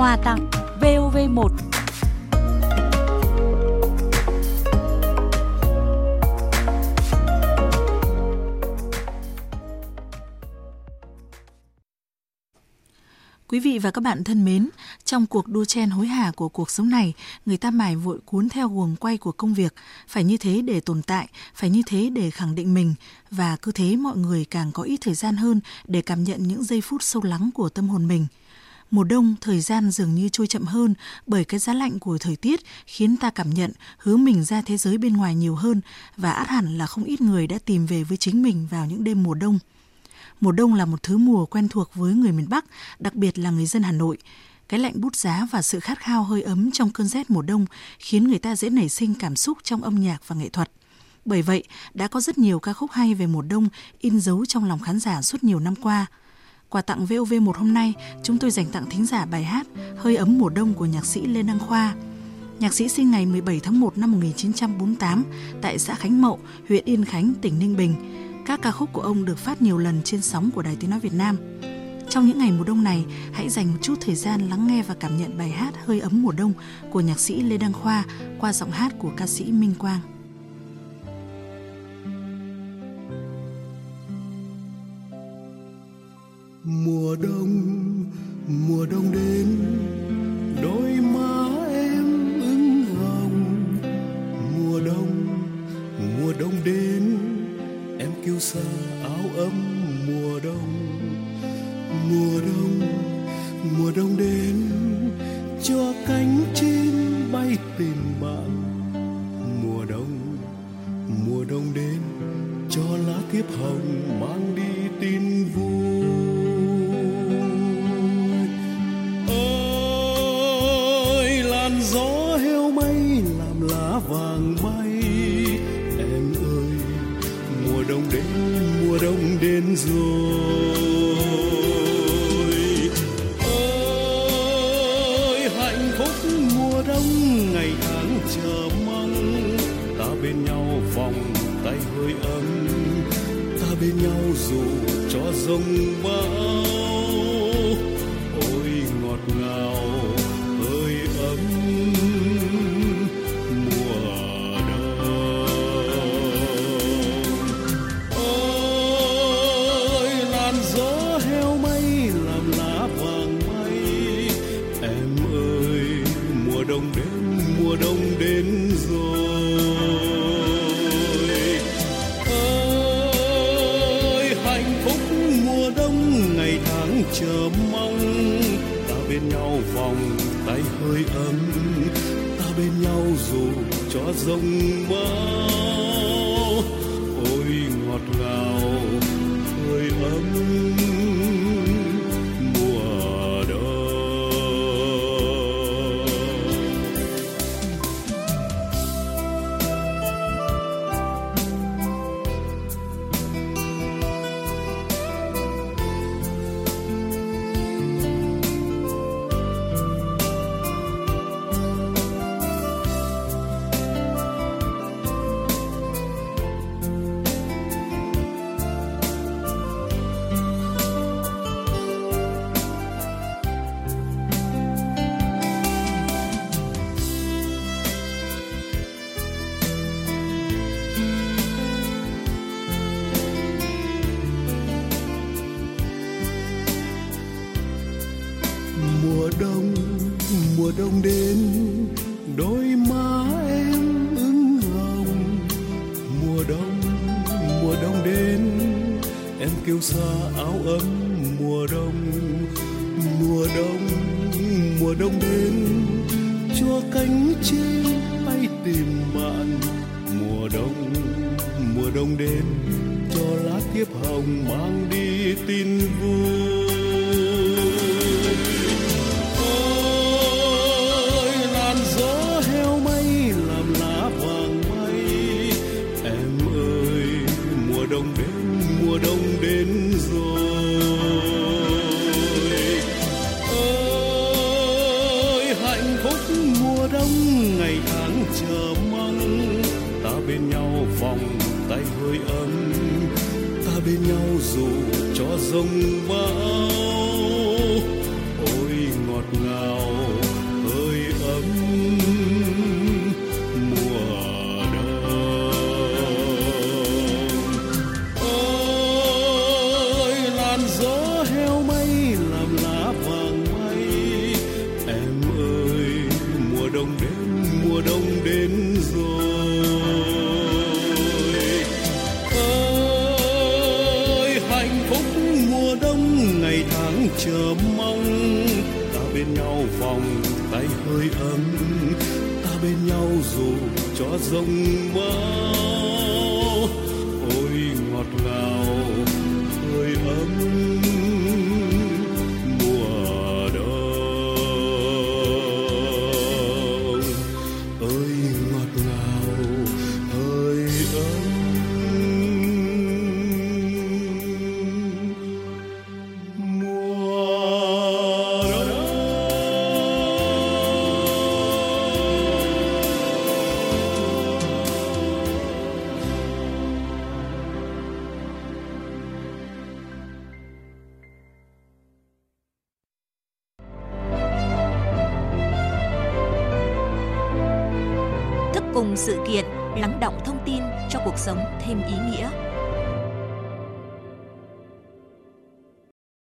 [0.00, 0.50] Quà tặng
[0.80, 1.48] VOV1
[13.48, 14.68] Quý vị và các bạn thân mến,
[15.04, 17.14] trong cuộc đua chen hối hả của cuộc sống này,
[17.46, 19.74] người ta mải vội cuốn theo guồng quay của công việc,
[20.08, 22.94] phải như thế để tồn tại, phải như thế để khẳng định mình.
[23.30, 26.64] Và cứ thế mọi người càng có ít thời gian hơn để cảm nhận những
[26.64, 28.26] giây phút sâu lắng của tâm hồn mình.
[28.90, 30.94] Mùa đông, thời gian dường như trôi chậm hơn
[31.26, 34.76] bởi cái giá lạnh của thời tiết khiến ta cảm nhận hướng mình ra thế
[34.76, 35.80] giới bên ngoài nhiều hơn
[36.16, 39.04] và át hẳn là không ít người đã tìm về với chính mình vào những
[39.04, 39.58] đêm mùa đông.
[40.40, 42.64] Mùa đông là một thứ mùa quen thuộc với người miền Bắc,
[42.98, 44.18] đặc biệt là người dân Hà Nội.
[44.68, 47.66] Cái lạnh bút giá và sự khát khao hơi ấm trong cơn rét mùa đông
[47.98, 50.70] khiến người ta dễ nảy sinh cảm xúc trong âm nhạc và nghệ thuật.
[51.24, 51.64] Bởi vậy,
[51.94, 55.00] đã có rất nhiều ca khúc hay về mùa đông in dấu trong lòng khán
[55.00, 56.06] giả suốt nhiều năm qua.
[56.70, 60.38] Quà tặng VOV1 hôm nay, chúng tôi dành tặng thính giả bài hát Hơi ấm
[60.38, 61.94] mùa đông của nhạc sĩ Lê Đăng Khoa.
[62.58, 65.24] Nhạc sĩ sinh ngày 17 tháng 1 năm 1948
[65.62, 67.94] tại xã Khánh Mậu, huyện Yên Khánh, tỉnh Ninh Bình
[68.46, 71.00] các ca khúc của ông được phát nhiều lần trên sóng của Đài Tiếng Nói
[71.00, 71.36] Việt Nam.
[72.08, 74.94] Trong những ngày mùa đông này, hãy dành một chút thời gian lắng nghe và
[74.94, 76.52] cảm nhận bài hát Hơi ấm mùa đông
[76.90, 78.04] của nhạc sĩ Lê Đăng Khoa
[78.40, 80.00] qua giọng hát của ca sĩ Minh Quang.
[127.90, 128.24] Đông đến,
[128.80, 130.40] mùa đông đến rồi.
[133.96, 136.14] Ôi, hạnh phúc
[136.56, 137.08] mùa đông,
[137.52, 139.14] ngày tháng chờ mong.
[139.98, 141.32] Ta bên nhau vòng
[141.64, 142.68] tay hơi ấm.
[143.60, 144.64] Ta bên nhau dù
[145.12, 146.64] cho rông bão
[166.70, 169.52] đông đến, mùa đông đến rồi.
[174.16, 175.00] Ơi, hạnh phúc
[175.44, 177.98] mùa đông, ngày tháng chờ mong.
[178.88, 180.16] Ta bên nhau vòng
[180.46, 181.38] tay hơi ấm,
[182.38, 183.46] ta bên nhau dù
[183.94, 185.50] cho rông bão
[187.24, 187.46] ôi,
[187.86, 188.60] ngọt ngào
[239.02, 239.74] mùa đông
[240.56, 241.36] mùa đông đến,
[242.36, 245.38] đôi má em ửng hồng.
[246.22, 246.80] Mùa đông
[247.62, 248.50] mùa đông đến,
[249.40, 250.80] em kêu xa áo ấm.
[251.40, 251.94] Mùa đông
[253.20, 253.88] mùa đông
[254.80, 255.52] mùa đông đến
[256.60, 257.84] cho cánh chim
[258.26, 259.58] bay tìm bạn.
[260.20, 260.92] Mùa đông
[261.74, 262.44] mùa đông đến,
[263.14, 266.69] cho lá thiếp hồng mang đi tin vui.
[290.30, 291.38] Bên nhau vòng
[291.68, 292.72] tay hơi ấm.
[293.64, 294.68] Ta bên nhau dù
[295.14, 295.68] cho rông
[296.08, 296.70] bão,
[298.46, 298.72] ôi
[299.06, 299.80] ngọt ngào.
[327.18, 328.04] Chờ mong.
[328.94, 330.22] Ta bên nhau vòng
[330.52, 331.40] tay hơi ấm.
[332.44, 333.52] Ta bên nhau dù
[333.98, 334.64] cho rông
[334.94, 335.79] bão
[378.80, 379.44] cùng sự kiện,
[379.76, 382.30] lắng động thông tin cho cuộc sống thêm ý nghĩa.